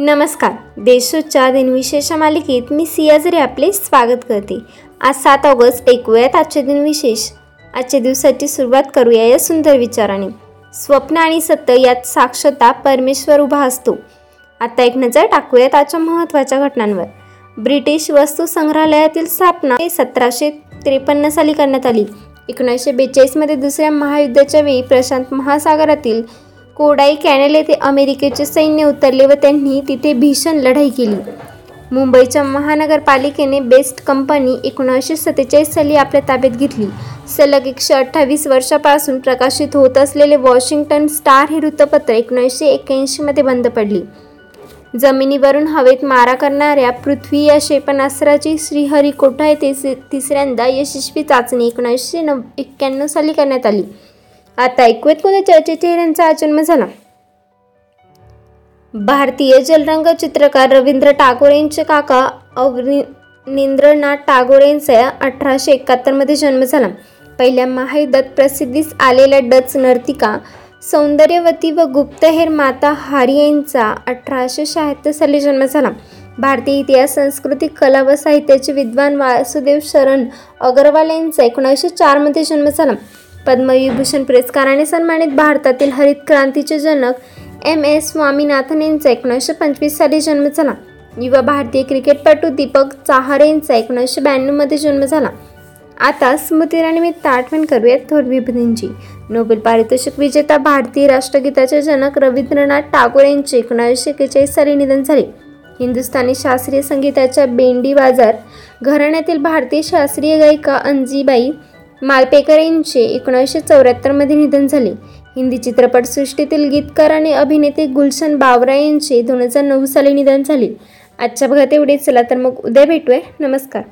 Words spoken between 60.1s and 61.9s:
चित्रकार रवींद्र टागोर यांचे